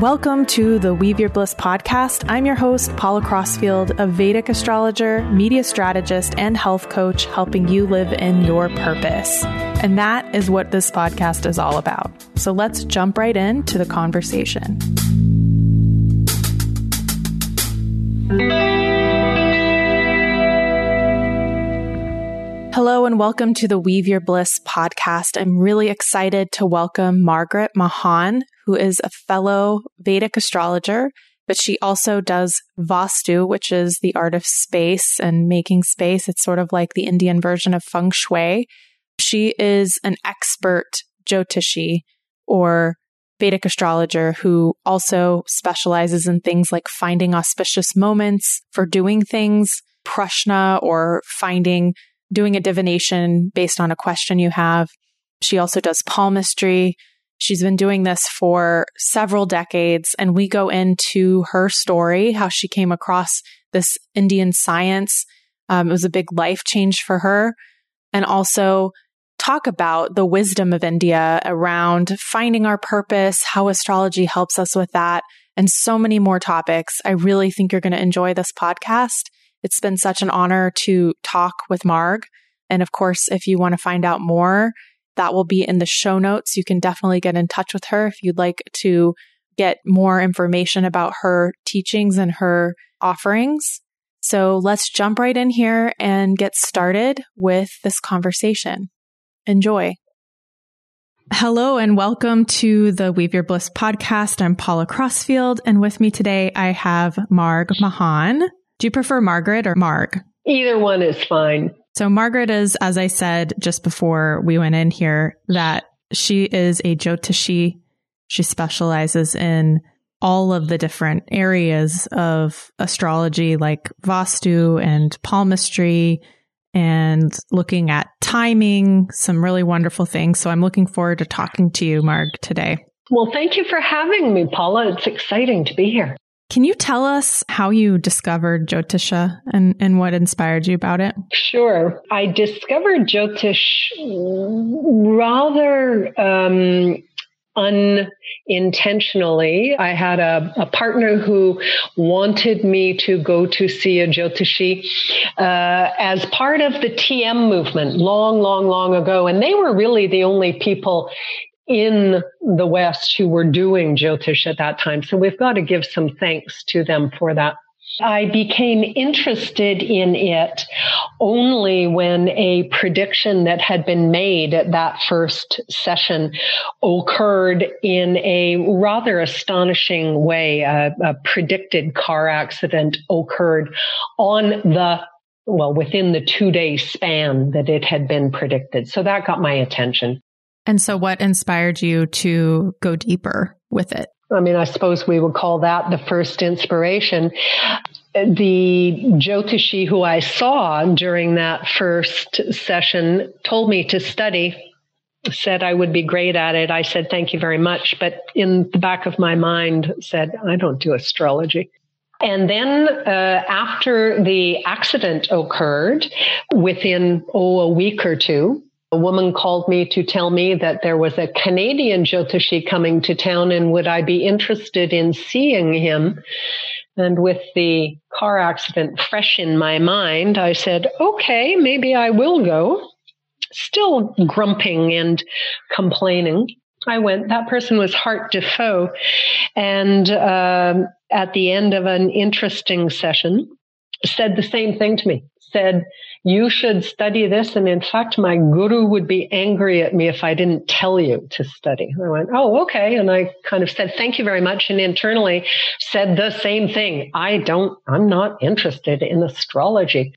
[0.00, 2.24] Welcome to the Weave Your Bliss podcast.
[2.26, 7.86] I'm your host, Paula Crossfield, a Vedic astrologer, media strategist, and health coach, helping you
[7.86, 9.44] live in your purpose.
[9.44, 12.10] And that is what this podcast is all about.
[12.36, 14.78] So let's jump right into the conversation.
[22.72, 25.38] Hello and welcome to the Weave Your Bliss podcast.
[25.38, 31.10] I'm really excited to welcome Margaret Mahan, who is a fellow Vedic astrologer,
[31.48, 36.28] but she also does Vastu, which is the art of space and making space.
[36.28, 38.68] It's sort of like the Indian version of feng shui.
[39.18, 42.02] She is an expert Jyotishi
[42.46, 42.94] or
[43.40, 50.80] Vedic astrologer who also specializes in things like finding auspicious moments for doing things, prashna,
[50.80, 51.94] or finding,
[52.32, 54.88] doing a divination based on a question you have.
[55.42, 56.94] She also does palmistry.
[57.40, 62.68] She's been doing this for several decades, and we go into her story, how she
[62.68, 65.24] came across this Indian science.
[65.70, 67.54] Um, it was a big life change for her,
[68.12, 68.90] and also
[69.38, 74.92] talk about the wisdom of India around finding our purpose, how astrology helps us with
[74.92, 75.24] that,
[75.56, 77.00] and so many more topics.
[77.06, 79.30] I really think you're going to enjoy this podcast.
[79.62, 82.26] It's been such an honor to talk with Marg.
[82.68, 84.72] And of course, if you want to find out more,
[85.16, 86.56] that will be in the show notes.
[86.56, 89.14] You can definitely get in touch with her if you'd like to
[89.56, 93.80] get more information about her teachings and her offerings.
[94.22, 98.90] So let's jump right in here and get started with this conversation.
[99.46, 99.94] Enjoy.
[101.32, 104.42] Hello and welcome to the Weave Your Bliss podcast.
[104.42, 108.40] I'm Paula Crossfield, and with me today I have Marg Mahan.
[108.78, 110.20] Do you prefer Margaret or Marg?
[110.46, 111.74] Either one is fine.
[111.94, 116.80] So Margaret is, as I said just before we went in here, that she is
[116.84, 117.80] a Jyotishi.
[118.28, 119.80] She specializes in
[120.22, 126.20] all of the different areas of astrology like Vastu and palmistry
[126.74, 130.38] and looking at timing, some really wonderful things.
[130.38, 132.84] So I'm looking forward to talking to you, Marg, today.
[133.10, 134.92] Well, thank you for having me, Paula.
[134.92, 136.16] It's exciting to be here.
[136.50, 141.14] Can you tell us how you discovered Jyotisha and, and what inspired you about it?
[141.32, 142.02] Sure.
[142.10, 143.92] I discovered Jyotish
[145.16, 147.04] rather um,
[147.56, 149.76] unintentionally.
[149.78, 151.62] I had a, a, partner who
[151.96, 154.84] wanted me to go to see a Jyotishi
[155.38, 159.28] uh, as part of the TM movement long, long, long ago.
[159.28, 161.10] And they were really the only people
[161.70, 162.20] in
[162.56, 165.04] the West who were doing Jyotish at that time.
[165.04, 167.54] So we've got to give some thanks to them for that.
[168.00, 170.62] I became interested in it
[171.20, 176.32] only when a prediction that had been made at that first session
[176.82, 180.62] occurred in a rather astonishing way.
[180.62, 183.74] A, a predicted car accident occurred
[184.18, 185.00] on the
[185.46, 188.88] well, within the two day span that it had been predicted.
[188.88, 190.22] So that got my attention.
[190.66, 194.08] And so, what inspired you to go deeper with it?
[194.32, 197.32] I mean, I suppose we would call that the first inspiration.
[198.14, 204.72] The Jyotishi who I saw during that first session told me to study,
[205.32, 206.70] said I would be great at it.
[206.70, 207.96] I said, thank you very much.
[207.98, 211.70] But in the back of my mind said, I don't do astrology.
[212.20, 216.06] And then uh, after the accident occurred,
[216.54, 218.62] within, oh, a week or two,
[218.92, 223.14] a woman called me to tell me that there was a Canadian Jyotishi coming to
[223.14, 226.20] town and would I be interested in seeing him?
[226.96, 232.44] And with the car accident fresh in my mind, I said, okay, maybe I will
[232.44, 232.88] go.
[233.52, 235.22] Still grumping and
[235.74, 236.48] complaining.
[236.86, 237.28] I went.
[237.28, 238.90] That person was Hart de Fouw.
[239.54, 240.74] And uh,
[241.10, 243.48] at the end of an interesting session,
[244.04, 245.24] said the same thing to me.
[245.40, 245.84] Said,
[246.22, 247.56] you should study this.
[247.56, 251.26] And in fact, my guru would be angry at me if I didn't tell you
[251.30, 251.94] to study.
[252.02, 252.96] I went, Oh, okay.
[252.96, 254.68] And I kind of said, thank you very much.
[254.68, 255.46] And internally
[255.78, 257.10] said the same thing.
[257.14, 260.14] I don't, I'm not interested in astrology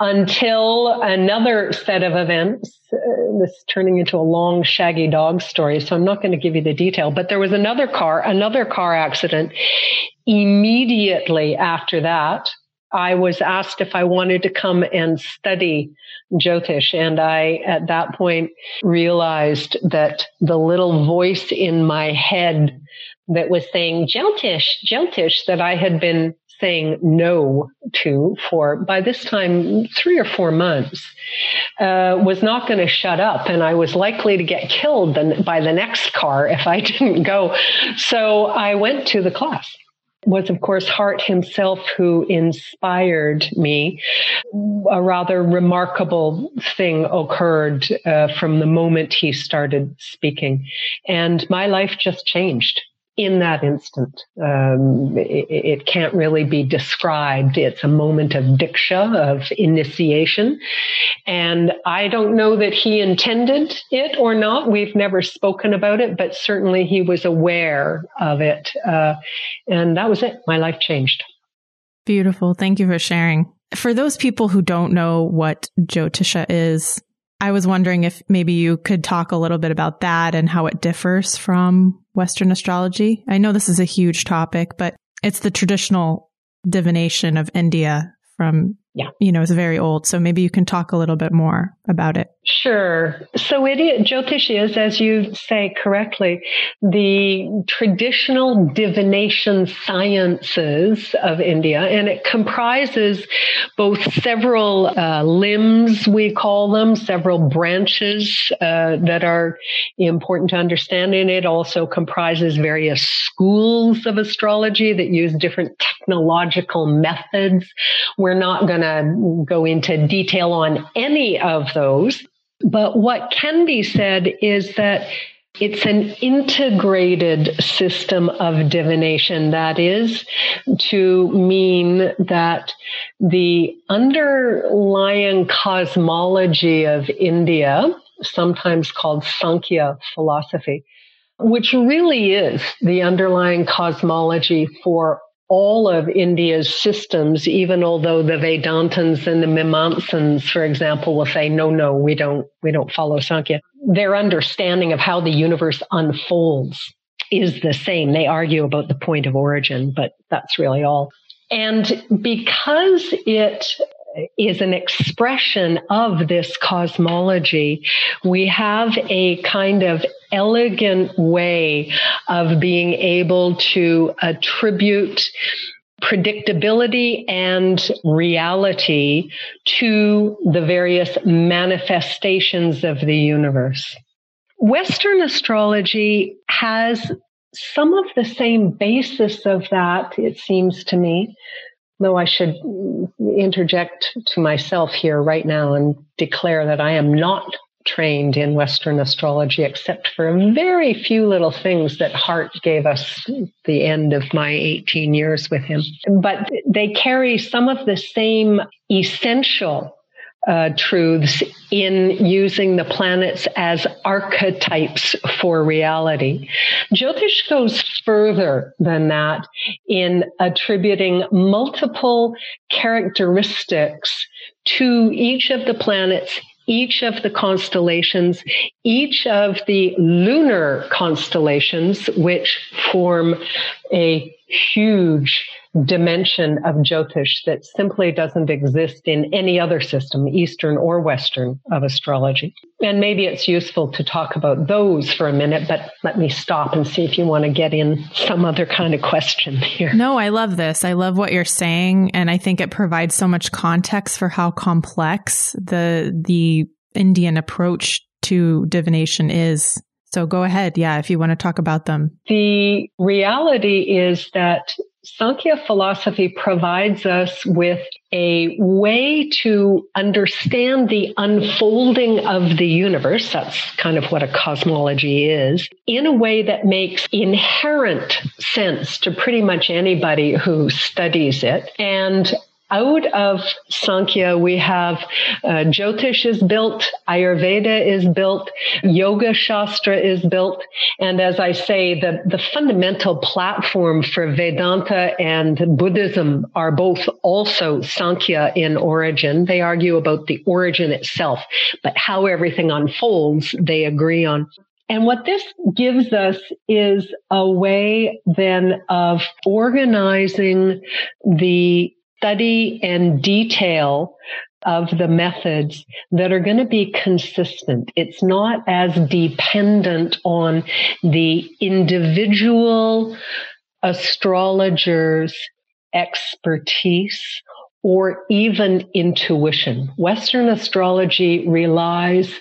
[0.00, 2.78] until another set of events.
[2.92, 2.96] Uh,
[3.38, 5.78] this turning into a long shaggy dog story.
[5.78, 8.64] So I'm not going to give you the detail, but there was another car, another
[8.64, 9.52] car accident
[10.26, 12.48] immediately after that
[12.96, 15.92] I was asked if I wanted to come and study
[16.32, 16.94] Jyotish.
[16.94, 18.50] And I, at that point,
[18.82, 22.80] realized that the little voice in my head
[23.28, 29.24] that was saying Jyotish, Jyotish, that I had been saying no to for by this
[29.24, 31.06] time three or four months
[31.80, 35.60] uh, was not going to shut up and i was likely to get killed by
[35.60, 37.54] the next car if i didn't go
[37.96, 39.68] so i went to the class
[40.26, 44.02] was, of course, Hart himself who inspired me.
[44.90, 50.66] A rather remarkable thing occurred uh, from the moment he started speaking,
[51.06, 52.82] and my life just changed
[53.16, 54.24] in that instant.
[54.40, 57.56] Um, it, it, can't really be described.
[57.56, 60.60] It's a moment of diksha, of initiation.
[61.26, 64.70] And I don't know that he intended it or not.
[64.70, 68.70] We've never spoken about it, but certainly he was aware of it.
[68.86, 69.14] Uh,
[69.66, 70.36] and that was it.
[70.46, 71.24] My life changed.
[72.04, 72.52] Beautiful.
[72.52, 73.50] Thank you for sharing.
[73.74, 77.02] For those people who don't know what Jyotisha is,
[77.40, 80.66] I was wondering if maybe you could talk a little bit about that and how
[80.66, 83.24] it differs from Western astrology.
[83.28, 86.30] I know this is a huge topic, but it's the traditional
[86.68, 89.10] divination of India from yeah.
[89.20, 90.06] you know, it's very old.
[90.06, 92.28] So maybe you can talk a little bit more about it.
[92.44, 93.20] Sure.
[93.36, 96.42] So it is, Jyotish is, as you say correctly,
[96.80, 103.26] the traditional divination sciences of India, and it comprises
[103.76, 109.58] both several uh, limbs, we call them, several branches uh, that are
[109.98, 111.14] important to understand.
[111.14, 117.66] And it also comprises various schools of astrology that use different technological methods.
[118.18, 122.26] We're not going to to go into detail on any of those.
[122.60, 125.06] But what can be said is that
[125.60, 129.50] it's an integrated system of divination.
[129.52, 130.26] That is
[130.90, 132.72] to mean that
[133.20, 137.88] the underlying cosmology of India,
[138.22, 140.84] sometimes called Sankhya philosophy,
[141.38, 149.26] which really is the underlying cosmology for all of India's systems, even although the Vedantins
[149.26, 153.60] and the Mimamsans, for example, will say, no, no, we don't, we don't follow Sankhya.
[153.86, 156.80] Their understanding of how the universe unfolds
[157.30, 158.12] is the same.
[158.12, 161.10] They argue about the point of origin, but that's really all.
[161.50, 163.76] And because it
[164.38, 167.86] is an expression of this cosmology.
[168.24, 171.92] We have a kind of elegant way
[172.28, 175.30] of being able to attribute
[176.02, 179.30] predictability and reality
[179.64, 183.96] to the various manifestations of the universe.
[184.58, 187.12] Western astrology has
[187.54, 191.34] some of the same basis of that, it seems to me,
[192.00, 192.54] though I should
[193.18, 197.56] interject to myself here right now and declare that I am not
[197.86, 203.24] trained in Western astrology except for a very few little things that Hart gave us
[203.64, 205.82] the end of my 18 years with him.
[206.20, 208.60] But they carry some of the same
[208.90, 209.95] essential
[210.46, 216.48] uh, truths in using the planets as archetypes for reality.
[216.94, 219.46] Jyotish goes further than that
[219.88, 222.34] in attributing multiple
[222.70, 224.26] characteristics
[224.64, 228.42] to each of the planets each of the constellations,
[228.84, 232.58] each of the lunar constellations, which
[232.90, 233.36] form
[233.92, 235.48] a huge
[235.84, 241.82] dimension of Jyotish that simply doesn't exist in any other system, Eastern or Western, of
[241.82, 242.54] astrology.
[242.82, 246.74] And maybe it's useful to talk about those for a minute, but let me stop
[246.74, 249.92] and see if you want to get in some other kind of question here.
[249.92, 250.84] No, I love this.
[250.84, 252.12] I love what you're saying.
[252.12, 258.02] And I think it provides so much context for how complex the, the Indian approach
[258.22, 259.80] to divination is.
[260.12, 260.78] So go ahead.
[260.78, 262.18] Yeah, if you want to talk about them.
[262.28, 264.72] The reality is that
[265.06, 267.80] Sankhya philosophy provides us with
[268.12, 273.32] a way to understand the unfolding of the universe.
[273.32, 279.12] That's kind of what a cosmology is in a way that makes inherent sense to
[279.12, 281.70] pretty much anybody who studies it.
[281.78, 282.32] And
[282.70, 284.96] out of Sankhya, we have
[285.44, 288.50] uh, Jyotish is built, Ayurveda is built,
[288.82, 290.64] Yoga Shastra is built.
[290.98, 297.82] And as I say, the, the fundamental platform for Vedanta and Buddhism are both also
[297.82, 299.44] Sankhya in origin.
[299.44, 301.40] They argue about the origin itself,
[301.82, 304.48] but how everything unfolds, they agree on.
[304.88, 305.42] And what this
[305.74, 310.80] gives us is a way then of organizing
[311.24, 311.92] the
[312.26, 314.16] study and detail
[314.64, 317.92] of the methods that are going to be consistent.
[317.94, 320.64] It's not as dependent on
[321.04, 323.16] the individual
[323.84, 325.38] astrologer's
[325.94, 327.22] expertise
[327.84, 329.92] or even intuition.
[329.96, 332.34] Western astrology relies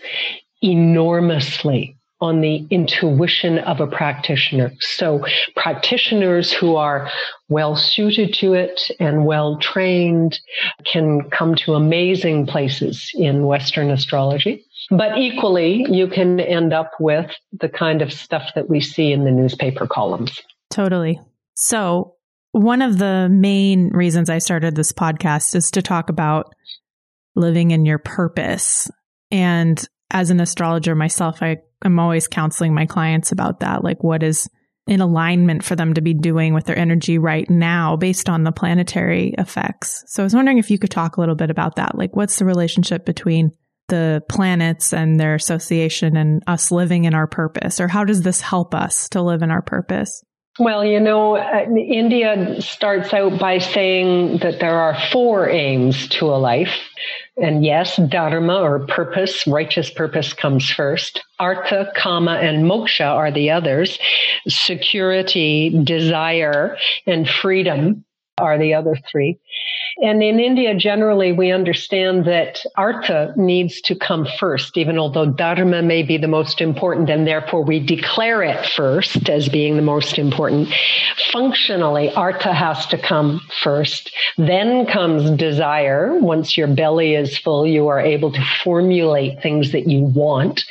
[0.63, 4.74] enormously on the intuition of a practitioner.
[4.79, 5.24] So
[5.55, 7.10] practitioners who are
[7.50, 10.39] well suited to it and well trained
[10.91, 14.65] can come to amazing places in Western astrology.
[14.89, 19.24] But equally, you can end up with the kind of stuff that we see in
[19.24, 20.41] the newspaper columns.
[20.72, 21.20] Totally.
[21.55, 22.15] So
[22.51, 26.53] one of the main reasons I started this podcast is to talk about
[27.36, 28.89] living in your purpose.
[29.29, 33.84] And as an astrologer myself, I am always counseling my clients about that.
[33.84, 34.50] Like, what is
[34.88, 38.51] in alignment for them to be doing with their energy right now based on the
[38.51, 40.04] planetary effects.
[40.08, 41.98] So I was wondering if you could talk a little bit about that.
[41.98, 43.51] Like, what's the relationship between
[43.88, 47.80] the planets and their association and us living in our purpose?
[47.80, 50.24] Or how does this help us to live in our purpose?
[50.57, 56.27] Well, you know, uh, India starts out by saying that there are four aims to
[56.27, 56.74] a life.
[57.35, 61.21] And yes, dharma or purpose, righteous purpose comes first.
[61.39, 64.00] Artha, kama, and moksha are the others.
[64.47, 68.05] Security, desire, and freedom
[68.38, 69.39] are the other three.
[70.01, 75.82] And in India, generally, we understand that artha needs to come first, even although dharma
[75.82, 80.20] may be the most important, and therefore we declare it first as being the most
[80.20, 80.68] important.
[81.32, 84.13] Functionally, artha has to come first.
[84.38, 86.20] Then comes desire.
[86.20, 90.65] Once your belly is full, you are able to formulate things that you want.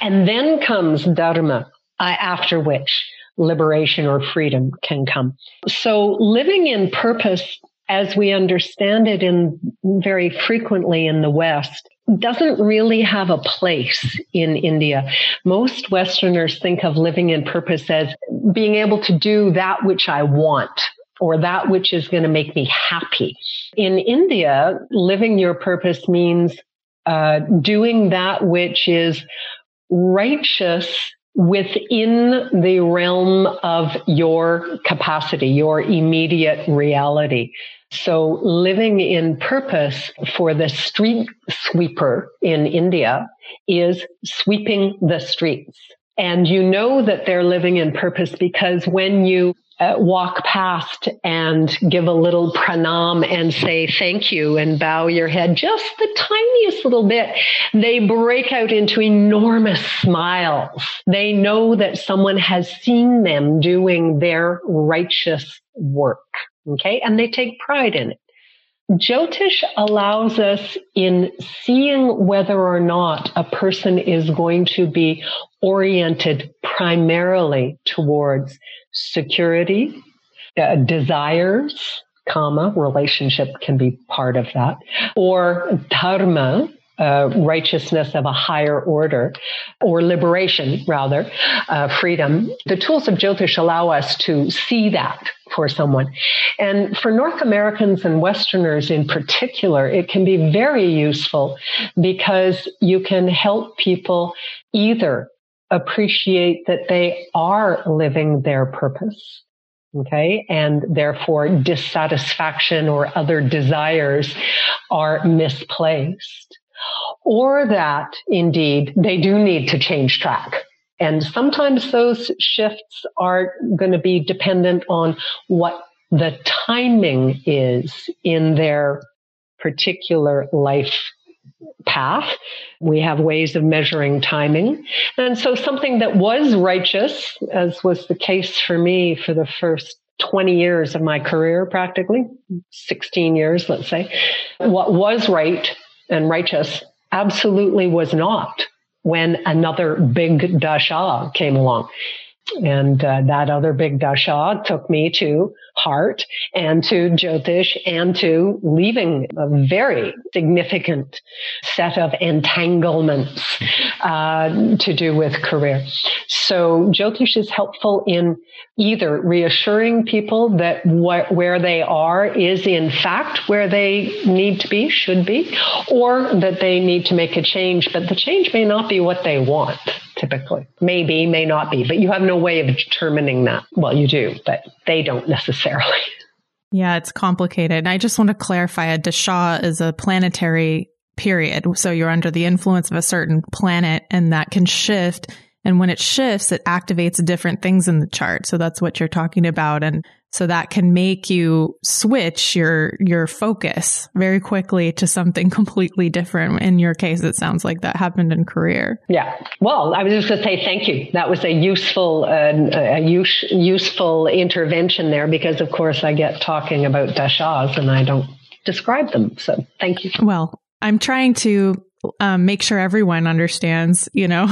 [0.00, 3.04] And then comes dharma, uh, after which
[3.40, 5.34] liberation or freedom can come.
[5.66, 12.60] So living in purpose as we understand it in very frequently in the West doesn't
[12.60, 15.10] really have a place in India.
[15.44, 18.14] Most Westerners think of living in purpose as
[18.52, 20.70] being able to do that which I want
[21.20, 23.36] or that which is going to make me happy.
[23.76, 26.56] In India, living your purpose means
[27.06, 29.24] uh, doing that which is
[29.90, 30.94] righteous
[31.34, 37.52] within the realm of your capacity, your immediate reality.
[37.92, 43.28] So living in purpose for the street sweeper in India
[43.66, 45.78] is sweeping the streets.
[46.16, 51.76] And you know that they're living in purpose because when you uh, walk past and
[51.88, 56.84] give a little pranam and say thank you and bow your head just the tiniest
[56.84, 57.34] little bit,
[57.72, 60.82] they break out into enormous smiles.
[61.06, 66.18] They know that someone has seen them doing their righteous work.
[66.68, 67.00] Okay.
[67.00, 68.20] And they take pride in it.
[68.90, 71.30] Jyotish allows us in
[71.62, 75.22] seeing whether or not a person is going to be
[75.62, 78.58] oriented primarily towards
[79.00, 80.02] security,
[80.56, 84.78] uh, desires, kama, relationship can be part of that,
[85.16, 89.32] or dharma, uh, righteousness of a higher order,
[89.80, 91.30] or liberation, rather,
[91.68, 92.50] uh, freedom.
[92.66, 96.12] The tools of Jyotish allow us to see that for someone.
[96.58, 101.56] And for North Americans and Westerners in particular, it can be very useful
[102.00, 104.34] because you can help people
[104.74, 105.28] either
[105.70, 109.42] appreciate that they are living their purpose.
[109.96, 110.46] Okay.
[110.48, 114.32] And therefore dissatisfaction or other desires
[114.90, 116.58] are misplaced
[117.22, 120.62] or that indeed they do need to change track.
[121.00, 125.16] And sometimes those shifts are going to be dependent on
[125.48, 129.02] what the timing is in their
[129.58, 131.10] particular life
[131.86, 132.30] path.
[132.80, 134.84] We have ways of measuring timing.
[135.16, 139.96] And so something that was righteous, as was the case for me for the first
[140.20, 142.26] 20 years of my career, practically
[142.70, 144.12] 16 years, let's say,
[144.58, 145.70] what was right
[146.08, 148.62] and righteous absolutely was not
[149.02, 151.88] when another big dasha came along.
[152.62, 158.60] And uh, that other big dasha took me to Hart and to Jyotish and to
[158.62, 161.20] leaving a very significant
[161.62, 163.42] set of entanglements
[164.00, 165.84] uh, to do with career.
[166.28, 168.36] So Jyotish is helpful in
[168.76, 174.68] either reassuring people that wh- where they are is in fact where they need to
[174.68, 175.56] be, should be,
[175.90, 179.24] or that they need to make a change, but the change may not be what
[179.24, 179.78] they want
[180.20, 180.66] typically.
[180.80, 183.64] Maybe, may not be, but you have no way of determining that.
[183.72, 185.69] Well, you do, but they don't necessarily.
[186.72, 187.78] Yeah, it's complicated.
[187.78, 191.66] And I just want to clarify a dasha is a planetary period.
[191.76, 195.34] So you're under the influence of a certain planet and that can shift.
[195.64, 198.46] And when it shifts, it activates different things in the chart.
[198.46, 199.82] So that's what you're talking about.
[199.82, 206.08] And so that can make you switch your, your focus very quickly to something completely
[206.08, 206.62] different.
[206.62, 209.00] In your case, it sounds like that happened in career.
[209.08, 209.34] Yeah.
[209.60, 211.08] Well, I was just going to say thank you.
[211.12, 216.40] That was a useful, uh, a use, useful intervention there because of course I get
[216.40, 218.26] talking about dashas and I don't
[218.64, 219.36] describe them.
[219.36, 220.12] So thank you.
[220.22, 221.84] Well, I'm trying to
[222.18, 224.46] um, make sure everyone understands, you know,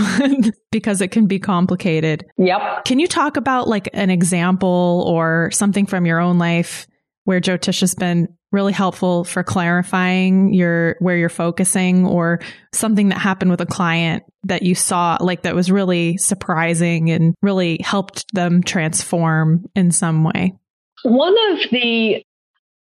[0.71, 2.26] because it can be complicated.
[2.37, 2.85] Yep.
[2.85, 6.87] Can you talk about like an example or something from your own life
[7.25, 12.40] where Jyotish has been really helpful for clarifying your where you're focusing or
[12.73, 17.35] something that happened with a client that you saw like that was really surprising and
[17.43, 20.55] really helped them transform in some way?
[21.02, 22.25] One of the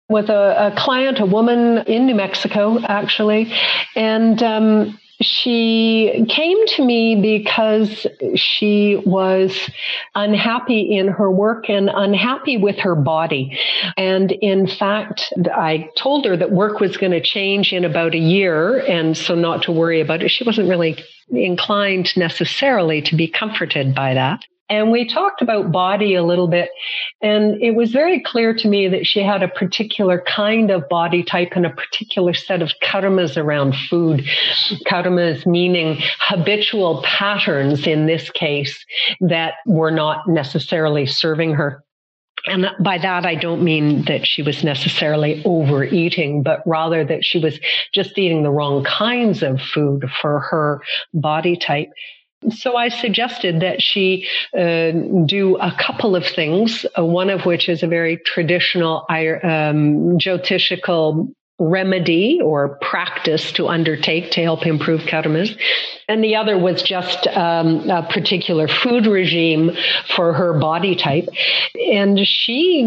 [0.09, 3.53] with a, a, client, a woman in New Mexico, actually.
[3.97, 9.71] And um, she came to me because she was
[10.15, 13.59] unhappy in her work and unhappy with her body.
[13.97, 18.19] And in fact, I told her that work was going to change in about a
[18.19, 20.31] year and so not to worry about it.
[20.31, 24.45] She wasn't really inclined necessarily to be comforted by that.
[24.71, 26.71] And we talked about body a little bit.
[27.21, 31.23] And it was very clear to me that she had a particular kind of body
[31.23, 34.25] type and a particular set of karmas around food.
[34.87, 38.85] Karmas meaning habitual patterns in this case
[39.21, 41.85] that were not necessarily serving her.
[42.47, 47.39] And by that, I don't mean that she was necessarily overeating, but rather that she
[47.39, 47.59] was
[47.95, 50.83] just eating the wrong kinds of food for her
[51.15, 51.89] body type.
[52.51, 54.93] So I suggested that she uh,
[55.27, 61.33] do a couple of things, uh, one of which is a very traditional um, Jyotishical
[61.59, 65.57] remedy or practice to undertake to help improve karmas.
[66.09, 69.71] And the other was just um, a particular food regime
[70.15, 71.29] for her body type.
[71.93, 72.85] And she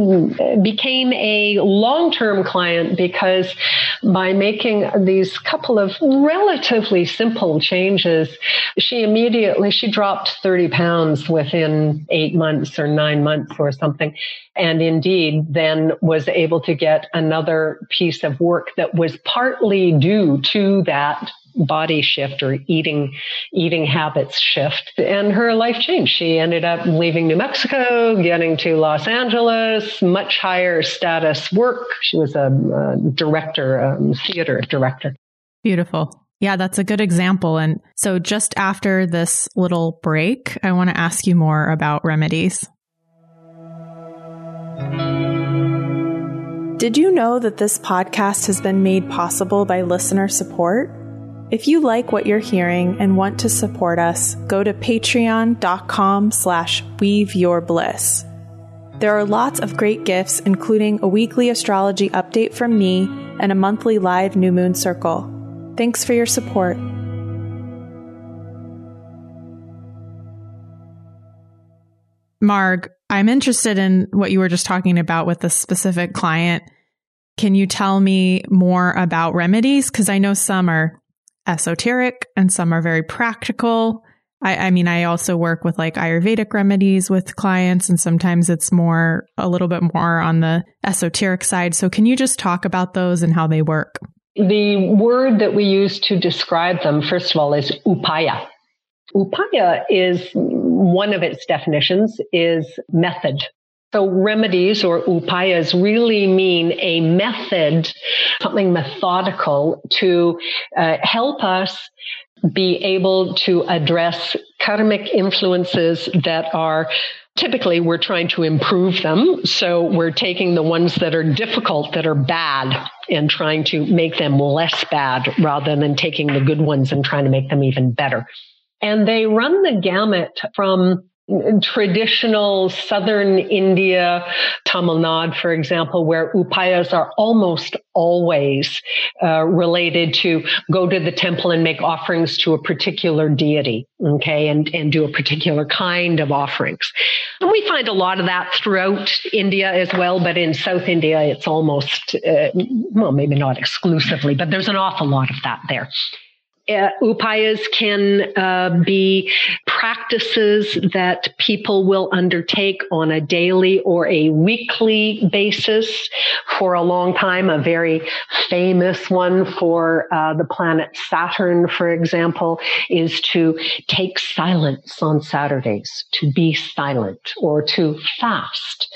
[0.61, 3.55] became a long-term client because
[4.03, 8.29] by making these couple of relatively simple changes,
[8.77, 14.13] she immediately, she dropped 30 pounds within eight months or nine months or something.
[14.55, 20.41] And indeed then was able to get another piece of work that was partly due
[20.41, 23.15] to that body shift or eating
[23.53, 24.93] eating habits shift.
[24.97, 26.13] And her life changed.
[26.15, 31.87] She ended up leaving new mexico getting to los angeles much higher status work.
[32.01, 35.15] She was a, a director theater director.
[35.63, 36.27] Beautiful.
[36.39, 37.57] Yeah, that's a good example.
[37.57, 42.67] And so, just after this little break, I want to ask you more about remedies.
[46.77, 50.91] Did you know that this podcast has been made possible by listener support?
[51.49, 56.83] If you like what you're hearing and want to support us, go to patreon.com slash
[56.99, 58.23] weave your bliss.
[58.99, 63.09] There are lots of great gifts, including a weekly astrology update from me
[63.39, 65.73] and a monthly live new moon circle.
[65.77, 66.77] Thanks for your support.
[72.39, 76.63] Marg, I'm interested in what you were just talking about with the specific client.
[77.37, 79.89] Can you tell me more about remedies?
[79.89, 81.01] Because I know some are
[81.47, 84.03] esoteric and some are very practical.
[84.43, 88.71] I, I, mean, I also work with like Ayurvedic remedies with clients, and sometimes it's
[88.71, 91.73] more, a little bit more on the esoteric side.
[91.73, 93.97] So, can you just talk about those and how they work?
[94.35, 98.47] The word that we use to describe them, first of all, is upaya.
[99.15, 103.43] Upaya is one of its definitions is method.
[103.93, 107.91] So remedies or upayas really mean a method,
[108.41, 110.39] something methodical to
[110.75, 111.89] uh, help us
[112.53, 116.89] be able to address karmic influences that are
[117.37, 119.45] typically we're trying to improve them.
[119.45, 124.17] So we're taking the ones that are difficult, that are bad, and trying to make
[124.17, 127.91] them less bad rather than taking the good ones and trying to make them even
[127.91, 128.27] better.
[128.81, 131.03] And they run the gamut from
[131.61, 134.25] traditional southern India,
[134.63, 138.81] Tamil Nadu, for example, where upayas are almost always
[139.21, 144.47] uh, related to go to the temple and make offerings to a particular deity, okay,
[144.47, 146.93] and, and do a particular kind of offerings.
[147.41, 151.21] And we find a lot of that throughout India as well, but in South India,
[151.21, 152.51] it's almost, uh,
[152.91, 155.89] well, maybe not exclusively, but there's an awful lot of that there
[156.69, 159.31] uh, upayas can uh, be
[159.65, 166.09] practices that people will undertake on a daily or a weekly basis
[166.57, 167.49] for a long time.
[167.49, 168.01] A very
[168.49, 176.05] famous one for uh, the planet Saturn, for example, is to take silence on Saturdays,
[176.13, 178.93] to be silent or to fast.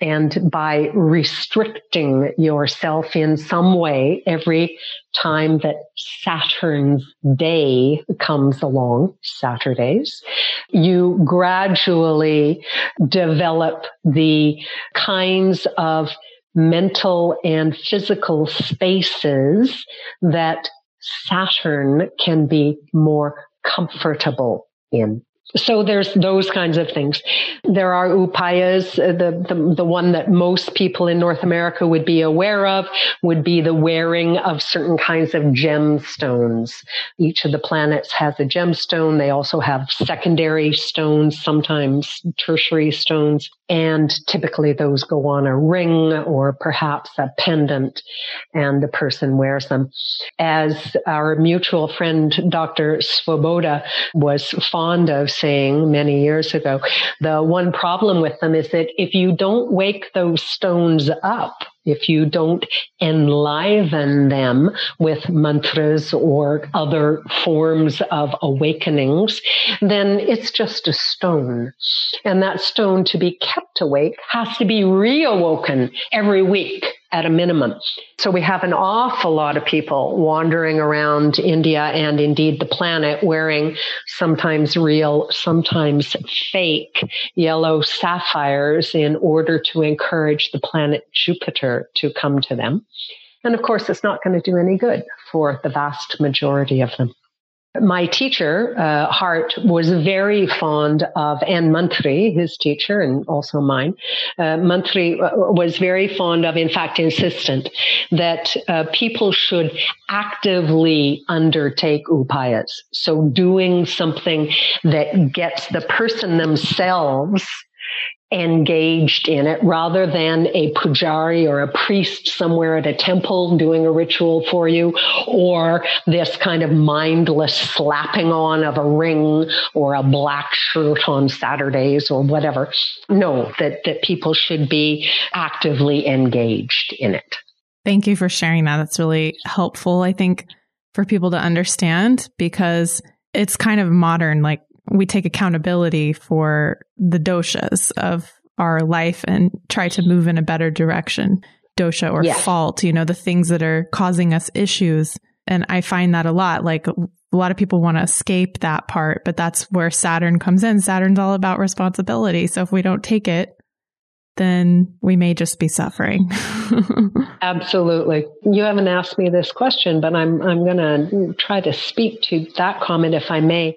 [0.00, 4.78] And by restricting yourself in some way every
[5.14, 7.04] time that Saturn's
[7.36, 10.22] day comes along, Saturdays,
[10.70, 12.64] you gradually
[13.08, 14.60] develop the
[14.94, 16.10] kinds of
[16.54, 19.84] mental and physical spaces
[20.22, 20.68] that
[21.00, 25.22] Saturn can be more comfortable in.
[25.56, 27.22] So there's those kinds of things.
[27.62, 28.98] There are upayas.
[28.98, 32.86] Uh, the, the, the one that most people in North America would be aware of
[33.22, 36.82] would be the wearing of certain kinds of gemstones.
[37.18, 39.18] Each of the planets has a gemstone.
[39.18, 43.48] They also have secondary stones, sometimes tertiary stones.
[43.68, 48.02] And typically those go on a ring or perhaps a pendant
[48.54, 49.90] and the person wears them.
[50.38, 52.98] As our mutual friend, Dr.
[52.98, 56.80] Svoboda was fond of saying many years ago,
[57.20, 62.08] the one problem with them is that if you don't wake those stones up, if
[62.08, 62.64] you don't
[63.00, 69.40] enliven them with mantras or other forms of awakenings,
[69.82, 71.72] then it's just a stone.
[72.24, 77.30] And that stone to be kept awake has to be reawoken every week at a
[77.30, 77.72] minimum.
[78.18, 83.22] So we have an awful lot of people wandering around India and indeed the planet
[83.22, 83.76] wearing
[84.08, 86.16] sometimes real, sometimes
[86.50, 92.84] fake yellow sapphires in order to encourage the planet Jupiter to come to them.
[93.44, 96.90] And of course, it's not going to do any good for the vast majority of
[96.98, 97.14] them.
[97.80, 103.94] My teacher, uh, Hart, was very fond of Anne Mantri, his teacher, and also mine.
[104.38, 107.68] Uh, Mantri uh, was very fond of, in fact, insistent
[108.12, 109.76] that uh, people should
[110.08, 112.70] actively undertake upayas.
[112.92, 114.52] So doing something
[114.84, 117.44] that gets the person themselves
[118.34, 123.86] engaged in it rather than a pujari or a priest somewhere at a temple doing
[123.86, 124.92] a ritual for you
[125.26, 131.28] or this kind of mindless slapping on of a ring or a black shirt on
[131.28, 132.72] Saturdays or whatever.
[133.08, 137.36] No, that, that people should be actively engaged in it.
[137.84, 138.78] Thank you for sharing that.
[138.78, 140.46] That's really helpful, I think,
[140.94, 143.00] for people to understand because
[143.32, 144.42] it's kind of modern.
[144.42, 150.38] Like we take accountability for the doshas of our life and try to move in
[150.38, 151.40] a better direction.
[151.76, 155.18] Dosha or fault, you know, the things that are causing us issues.
[155.46, 156.64] And I find that a lot.
[156.64, 156.92] Like a
[157.32, 160.80] lot of people want to escape that part, but that's where Saturn comes in.
[160.80, 162.46] Saturn's all about responsibility.
[162.46, 163.56] So if we don't take it,
[164.36, 166.30] then we may just be suffering.
[167.42, 168.26] Absolutely.
[168.42, 172.46] You haven't asked me this question, but I'm I'm going to try to speak to
[172.56, 173.76] that comment if I may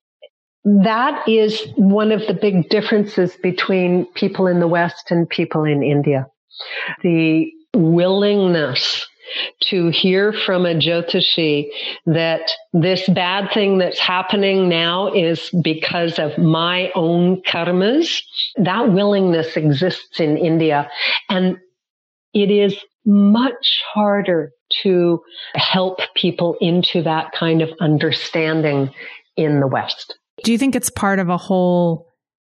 [0.67, 5.81] that is one of the big differences between people in the West and people in
[5.81, 6.27] India.
[7.03, 9.07] The willingness
[9.61, 11.69] to hear from a Jyotishi
[12.05, 18.21] that this bad thing that's happening now is because of my own karmas.
[18.57, 20.89] That willingness exists in India
[21.29, 21.57] and
[22.33, 24.51] it is much harder
[24.83, 25.21] to
[25.55, 28.91] help people into that kind of understanding
[29.37, 30.17] in the West.
[30.43, 32.07] Do you think it's part of a whole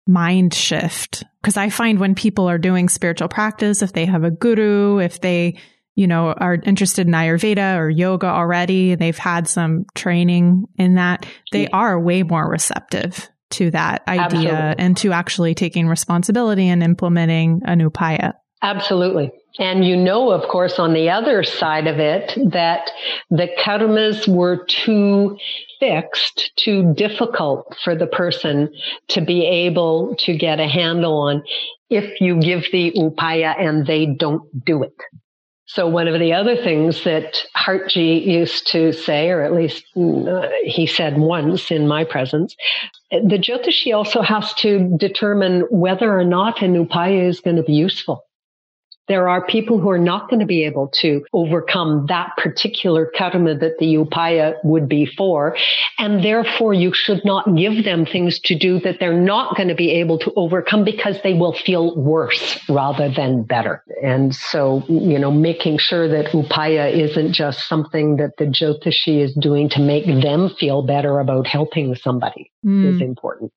[0.07, 1.25] mind shift?
[1.40, 5.21] Because I find when people are doing spiritual practice, if they have a guru, if
[5.21, 5.59] they,
[5.95, 10.97] you know, are interested in Ayurveda or yoga already, and they've had some training in
[10.97, 14.85] that, they are way more receptive to that idea Absolutely.
[14.85, 18.35] and to actually taking responsibility and implementing a upaya.
[18.62, 19.33] Absolutely.
[19.59, 22.90] And you know, of course, on the other side of it, that
[23.31, 25.38] the karmas were too
[25.81, 28.73] fixed, too difficult for the person
[29.09, 31.42] to be able to get a handle on
[31.88, 34.94] if you give the upaya and they don't do it.
[35.66, 40.49] So one of the other things that Hartji used to say, or at least uh,
[40.64, 42.57] he said once in my presence,
[43.11, 47.73] the Jyotishi also has to determine whether or not an upaya is going to be
[47.73, 48.25] useful
[49.11, 53.57] There are people who are not going to be able to overcome that particular karma
[53.57, 55.57] that the upaya would be for.
[55.99, 59.75] And therefore you should not give them things to do that they're not going to
[59.75, 63.83] be able to overcome because they will feel worse rather than better.
[64.01, 69.35] And so, you know, making sure that upaya isn't just something that the Jyotishi is
[69.35, 72.94] doing to make them feel better about helping somebody mm.
[72.94, 73.53] is important.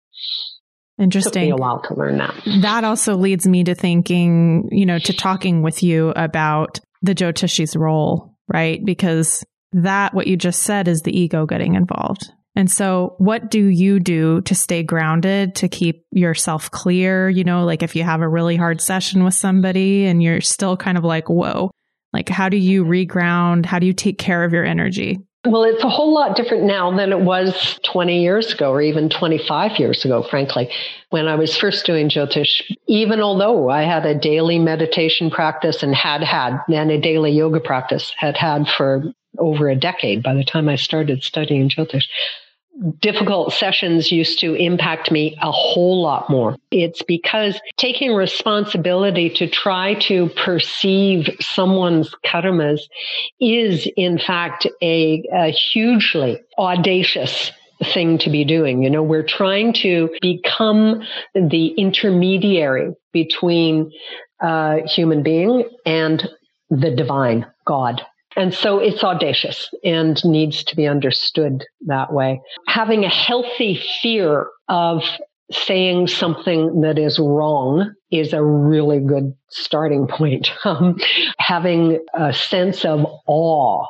[1.03, 1.43] Interesting.
[1.43, 2.33] It took me a while to learn that.
[2.61, 7.75] That also leads me to thinking, you know, to talking with you about the Jyotishi's
[7.75, 8.83] role, right?
[8.83, 12.31] Because that, what you just said, is the ego getting involved.
[12.55, 17.27] And so, what do you do to stay grounded, to keep yourself clear?
[17.27, 20.77] You know, like if you have a really hard session with somebody and you're still
[20.77, 21.71] kind of like, whoa,
[22.13, 23.65] like how do you reground?
[23.65, 25.17] How do you take care of your energy?
[25.45, 29.09] Well, it's a whole lot different now than it was 20 years ago or even
[29.09, 30.71] 25 years ago, frankly,
[31.09, 32.61] when I was first doing Jyotish.
[32.87, 37.59] Even although I had a daily meditation practice and had had, and a daily yoga
[37.59, 39.03] practice, had had for
[39.37, 42.05] over a decade by the time I started studying Jyotish
[42.99, 46.55] difficult sessions used to impact me a whole lot more.
[46.71, 52.81] It's because taking responsibility to try to perceive someone's karmas
[53.39, 57.51] is in fact a, a hugely audacious
[57.93, 58.83] thing to be doing.
[58.83, 61.03] You know, we're trying to become
[61.35, 63.91] the intermediary between
[64.41, 66.27] a human being and
[66.69, 68.01] the divine God.
[68.35, 72.41] And so it's audacious and needs to be understood that way.
[72.67, 75.03] Having a healthy fear of
[75.51, 80.49] saying something that is wrong is a really good starting point.
[80.65, 80.97] Um,
[81.37, 83.85] having a sense of awe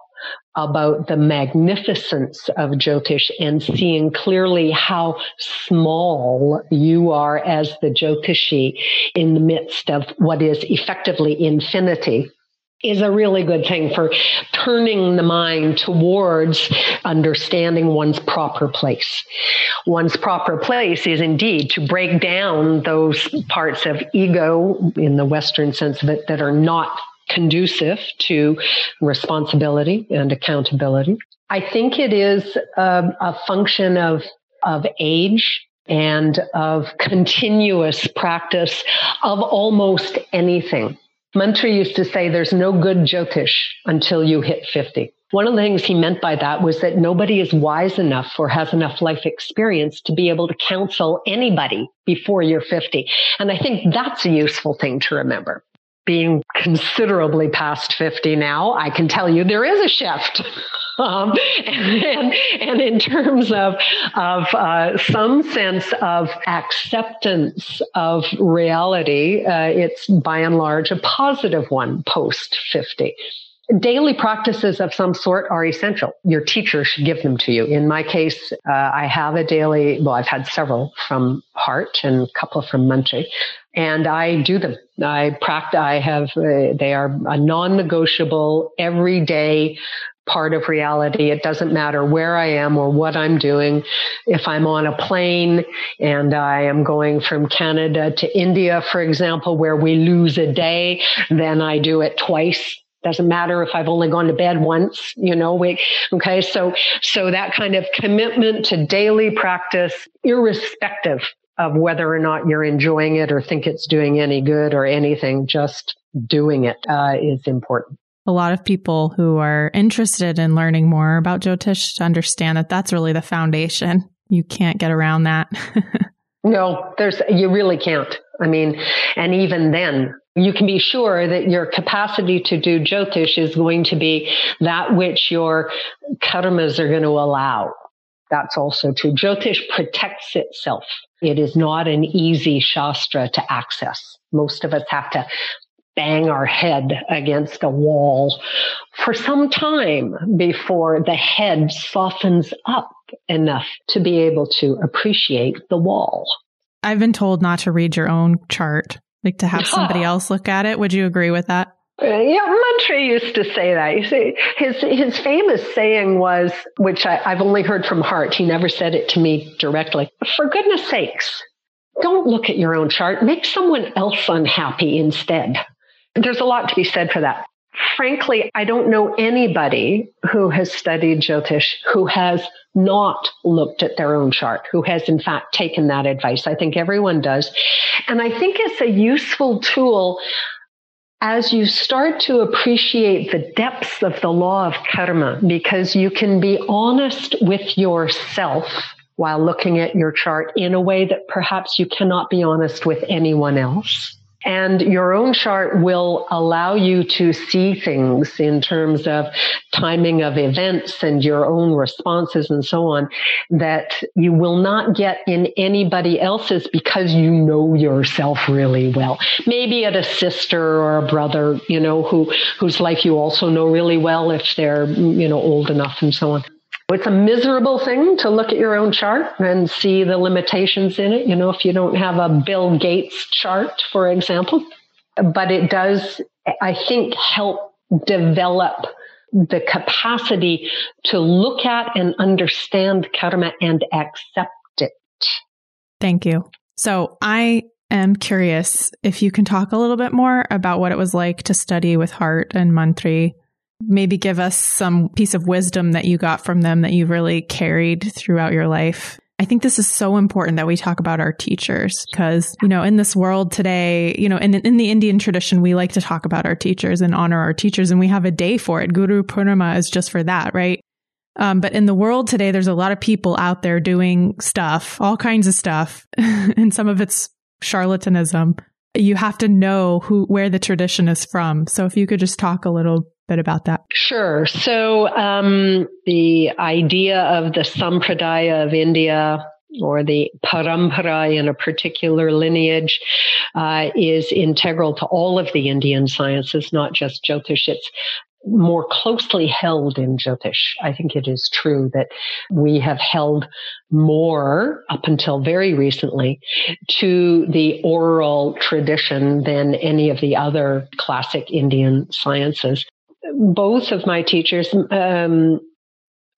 [0.55, 8.79] about the magnificence of Jyotish and seeing clearly how small you are as the Jyotishi
[9.15, 12.29] in the midst of what is effectively infinity
[12.83, 14.11] is a really good thing for
[14.51, 16.71] turning the mind towards
[17.05, 19.23] understanding one's proper place.
[19.87, 25.73] One's proper place is indeed to break down those parts of ego in the Western
[25.73, 26.97] sense of it that are not
[27.29, 28.57] conducive to
[29.01, 31.17] responsibility and accountability.
[31.49, 34.23] I think it is a, a function of,
[34.63, 38.83] of age and of continuous practice
[39.23, 40.97] of almost anything.
[41.35, 45.11] Mantri used to say there's no good Jyotish until you hit 50.
[45.31, 48.47] One of the things he meant by that was that nobody is wise enough or
[48.49, 53.09] has enough life experience to be able to counsel anybody before you're 50.
[53.39, 55.63] And I think that's a useful thing to remember.
[56.05, 60.43] Being considerably past 50 now, I can tell you there is a shift.
[60.99, 61.33] Um,
[61.65, 63.75] and, and, in terms of,
[64.15, 71.65] of uh, some sense of acceptance of reality, uh, it's by and large a positive
[71.71, 73.15] one post 50
[73.79, 76.11] daily practices of some sort are essential.
[76.23, 77.65] Your teacher should give them to you.
[77.65, 82.23] In my case, uh, I have a daily, well, I've had several from Hart and
[82.23, 83.25] a couple from Mantri,
[83.73, 84.75] and I do them.
[85.03, 89.79] I practice, I have, uh, they are a non-negotiable everyday
[90.25, 91.31] part of reality.
[91.31, 93.83] It doesn't matter where I am or what I'm doing.
[94.25, 95.65] If I'm on a plane
[95.99, 101.01] and I am going from Canada to India, for example, where we lose a day,
[101.29, 102.79] then I do it twice.
[103.03, 105.77] Doesn't matter if I've only gone to bed once, you know, we,
[106.13, 106.39] okay.
[106.39, 111.19] So, so that kind of commitment to daily practice, irrespective
[111.57, 115.47] of whether or not you're enjoying it or think it's doing any good or anything,
[115.47, 120.89] just doing it uh, is important a lot of people who are interested in learning
[120.89, 124.09] more about Jyotish to understand that that's really the foundation.
[124.29, 125.51] You can't get around that.
[126.43, 128.17] no, there's, you really can't.
[128.41, 128.79] I mean,
[129.15, 133.83] and even then, you can be sure that your capacity to do Jyotish is going
[133.85, 135.69] to be that which your
[136.17, 137.73] karmas are going to allow.
[138.31, 139.11] That's also true.
[139.11, 140.85] Jyotish protects itself.
[141.21, 144.17] It is not an easy shastra to access.
[144.31, 145.25] Most of us have to
[145.95, 148.41] bang our head against a wall
[149.03, 152.91] for some time before the head softens up
[153.27, 156.25] enough to be able to appreciate the wall.
[156.81, 160.47] I've been told not to read your own chart, like to have somebody else look
[160.49, 160.79] at it.
[160.79, 161.75] Would you agree with that?
[162.01, 163.95] Uh, yeah, Mantri used to say that.
[163.95, 168.33] You see, his his famous saying was, which I, I've only heard from Hart.
[168.33, 170.09] He never said it to me directly.
[170.35, 171.43] For goodness sakes,
[172.01, 173.23] don't look at your own chart.
[173.23, 175.63] Make someone else unhappy instead.
[176.15, 177.45] There's a lot to be said for that.
[177.97, 182.45] Frankly, I don't know anybody who has studied Jyotish who has
[182.75, 186.45] not looked at their own chart, who has in fact taken that advice.
[186.45, 187.51] I think everyone does.
[188.07, 190.19] And I think it's a useful tool
[191.21, 196.39] as you start to appreciate the depths of the law of karma, because you can
[196.39, 198.65] be honest with yourself
[199.15, 203.03] while looking at your chart in a way that perhaps you cannot be honest with
[203.07, 204.17] anyone else.
[204.45, 209.27] And your own chart will allow you to see things in terms of
[209.71, 213.09] timing of events and your own responses and so on
[213.49, 219.17] that you will not get in anybody else's because you know yourself really well.
[219.47, 223.65] Maybe at a sister or a brother, you know, who, whose life you also know
[223.65, 226.43] really well if they're, you know, old enough and so on.
[226.91, 231.13] It's a miserable thing to look at your own chart and see the limitations in
[231.13, 231.27] it.
[231.27, 234.63] You know, if you don't have a Bill Gates chart, for example,
[235.15, 236.21] but it does,
[236.61, 237.73] I think, help
[238.05, 238.85] develop
[239.31, 240.69] the capacity
[241.05, 244.91] to look at and understand karma and accept it.
[245.99, 246.49] Thank you.
[246.77, 250.97] So I am curious if you can talk a little bit more about what it
[250.97, 253.33] was like to study with Hart and Mantri
[253.87, 257.41] maybe give us some piece of wisdom that you got from them that you've really
[257.41, 259.19] carried throughout your life.
[259.39, 262.83] I think this is so important that we talk about our teachers because, you know,
[262.83, 266.25] in this world today, you know, in, in the Indian tradition, we like to talk
[266.25, 268.93] about our teachers and honor our teachers and we have a day for it.
[268.93, 270.79] Guru Purnima is just for that, right?
[271.35, 275.01] Um, but in the world today, there's a lot of people out there doing stuff,
[275.01, 277.29] all kinds of stuff, and some of it's
[277.63, 278.59] charlatanism.
[278.95, 281.65] You have to know who, where the tradition is from.
[281.65, 283.81] So if you could just talk a little bit about that?
[283.91, 284.45] Sure.
[284.45, 289.45] So um, the idea of the sampradaya of India
[289.81, 292.99] or the parampara in a particular lineage
[293.55, 297.67] uh, is integral to all of the Indian sciences, not just Jyotish.
[297.67, 297.89] It's
[298.45, 300.73] more closely held in Jyotish.
[300.81, 302.07] I think it is true that
[302.51, 303.47] we have held
[303.89, 306.39] more up until very recently
[306.99, 312.85] to the oral tradition than any of the other classic Indian sciences
[313.33, 315.59] both of my teachers, um,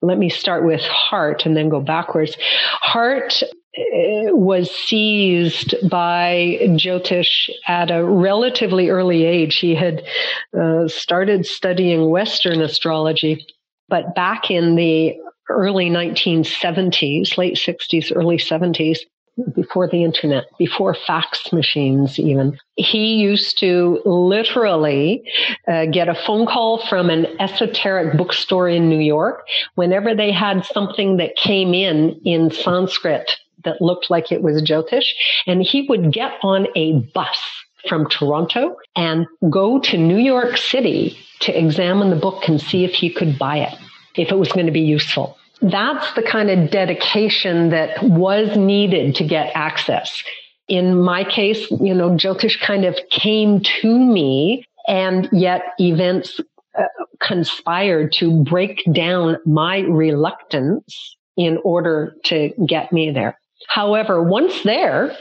[0.02, 2.36] let me start with Hart and then go backwards.
[2.80, 9.56] Hart uh, was seized by Jyotish at a relatively early age.
[9.56, 10.04] He had
[10.58, 13.46] uh, started studying Western astrology,
[13.88, 15.16] but back in the
[15.48, 18.98] early 1970s, late 60s, early 70s,
[19.54, 22.58] before the internet, before fax machines even.
[22.76, 25.22] He used to literally
[25.68, 30.64] uh, get a phone call from an esoteric bookstore in New York whenever they had
[30.64, 33.32] something that came in in Sanskrit
[33.64, 35.12] that looked like it was Jyotish.
[35.46, 37.38] And he would get on a bus
[37.88, 42.92] from Toronto and go to New York City to examine the book and see if
[42.92, 43.74] he could buy it,
[44.16, 45.36] if it was going to be useful.
[45.62, 50.22] That's the kind of dedication that was needed to get access.
[50.68, 56.40] In my case, you know, Jyotish kind of came to me and yet events
[56.78, 56.82] uh,
[57.20, 63.38] conspired to break down my reluctance in order to get me there.
[63.68, 65.16] However, once there,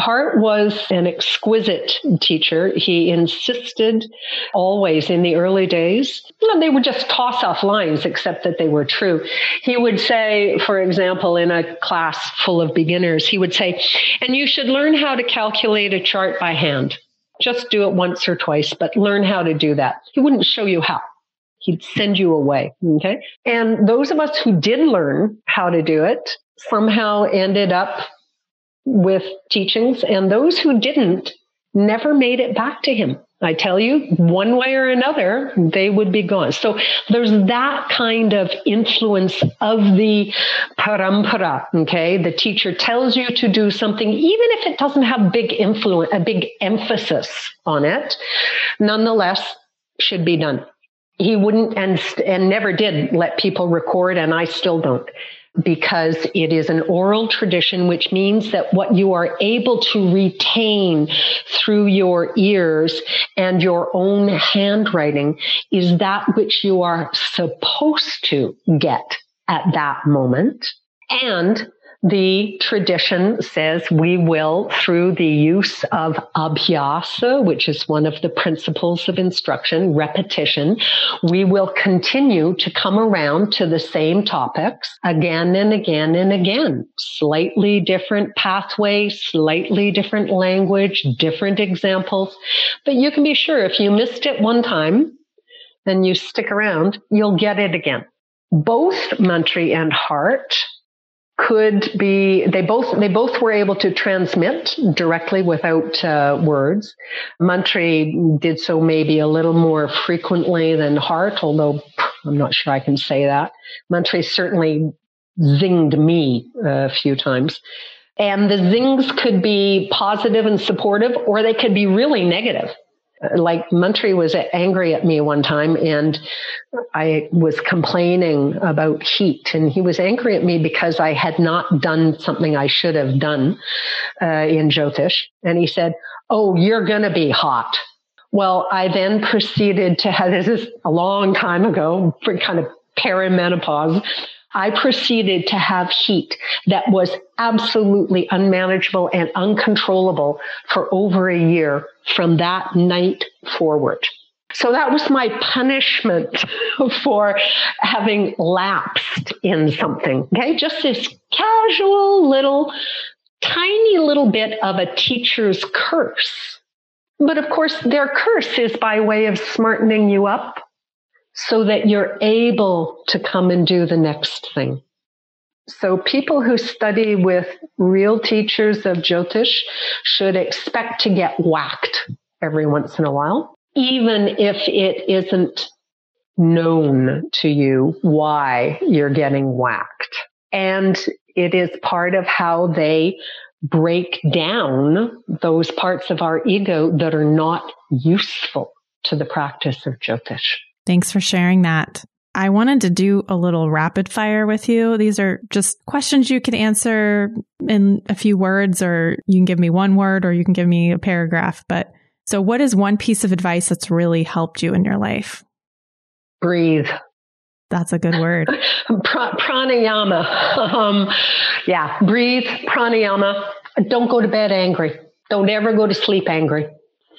[0.00, 2.72] Hart was an exquisite teacher.
[2.74, 4.06] He insisted
[4.54, 8.58] always in the early days, you know, they would just toss off lines, except that
[8.58, 9.24] they were true.
[9.62, 13.80] He would say, for example, in a class full of beginners, he would say,
[14.20, 16.96] and you should learn how to calculate a chart by hand.
[17.40, 19.96] Just do it once or twice, but learn how to do that.
[20.12, 21.00] He wouldn't show you how.
[21.60, 22.74] He'd send you away.
[22.96, 23.22] Okay.
[23.44, 28.00] And those of us who did learn how to do it somehow ended up
[28.84, 31.32] with teachings, and those who didn't
[31.74, 33.18] never made it back to him.
[33.42, 36.52] I tell you, one way or another, they would be gone.
[36.52, 40.30] So there's that kind of influence of the
[40.78, 41.64] parampara.
[41.74, 42.22] Okay.
[42.22, 46.20] The teacher tells you to do something, even if it doesn't have big influence, a
[46.20, 47.30] big emphasis
[47.64, 48.14] on it,
[48.78, 49.54] nonetheless
[49.98, 50.66] should be done.
[51.16, 55.08] He wouldn't and, and never did let people record, and I still don't
[55.62, 61.08] because it is an oral tradition, which means that what you are able to retain
[61.48, 63.02] through your ears
[63.36, 65.38] and your own handwriting
[65.72, 69.16] is that which you are supposed to get
[69.48, 70.68] at that moment.
[71.10, 71.70] And
[72.02, 78.30] the tradition says we will, through the use of abhyasa, which is one of the
[78.30, 80.78] principles of instruction, repetition,
[81.30, 86.88] we will continue to come around to the same topics again and again and again.
[86.98, 92.34] Slightly different pathway, slightly different language, different examples.
[92.86, 95.18] But you can be sure if you missed it one time
[95.84, 98.06] and you stick around, you'll get it again.
[98.50, 100.54] Both Mantri and Hart
[101.46, 106.94] could be they both they both were able to transmit directly without uh, words.
[107.40, 111.82] Mantri did so maybe a little more frequently than Hart, although
[112.24, 113.52] I'm not sure I can say that.
[113.92, 114.92] Mantri certainly
[115.40, 117.60] zinged me a few times.
[118.18, 122.70] And the zings could be positive and supportive, or they could be really negative
[123.36, 126.18] like Mantri was angry at me one time and
[126.94, 131.82] I was complaining about heat and he was angry at me because I had not
[131.82, 133.58] done something I should have done
[134.22, 135.24] uh, in Jyotish.
[135.42, 135.94] And he said,
[136.30, 137.76] Oh, you're going to be hot.
[138.32, 142.66] Well, I then proceeded to have, this is a long time ago, kind of
[142.96, 144.02] perimenopause.
[144.52, 147.10] I proceeded to have heat that was
[147.40, 150.38] absolutely unmanageable and uncontrollable
[150.68, 153.24] for over a year from that night
[153.58, 154.06] forward.
[154.52, 156.44] So that was my punishment
[157.02, 157.38] for
[157.80, 160.28] having lapsed in something.
[160.36, 160.56] Okay.
[160.56, 162.72] Just this casual little,
[163.40, 166.58] tiny little bit of a teacher's curse.
[167.18, 170.60] But of course, their curse is by way of smartening you up
[171.34, 174.82] so that you're able to come and do the next thing.
[175.78, 177.46] So people who study with
[177.78, 179.58] real teachers of Jyotish
[180.04, 182.10] should expect to get whacked
[182.42, 185.68] every once in a while, even if it isn't
[186.36, 190.16] known to you why you're getting whacked.
[190.52, 190.98] And
[191.36, 193.16] it is part of how they
[193.62, 198.72] break down those parts of our ego that are not useful
[199.04, 200.56] to the practice of Jyotish.
[200.86, 202.04] Thanks for sharing that.
[202.40, 204.96] I wanted to do a little rapid fire with you.
[204.96, 207.34] These are just questions you can answer
[207.68, 210.66] in a few words, or you can give me one word, or you can give
[210.66, 211.62] me a paragraph.
[211.68, 211.92] But
[212.24, 215.44] so, what is one piece of advice that's really helped you in your life?
[216.40, 216.88] Breathe.
[217.68, 218.48] That's a good word.
[218.88, 220.56] pranayama.
[220.56, 221.10] Um,
[221.66, 223.50] yeah, breathe, pranayama.
[223.86, 224.98] Don't go to bed angry.
[225.28, 226.70] Don't ever go to sleep angry.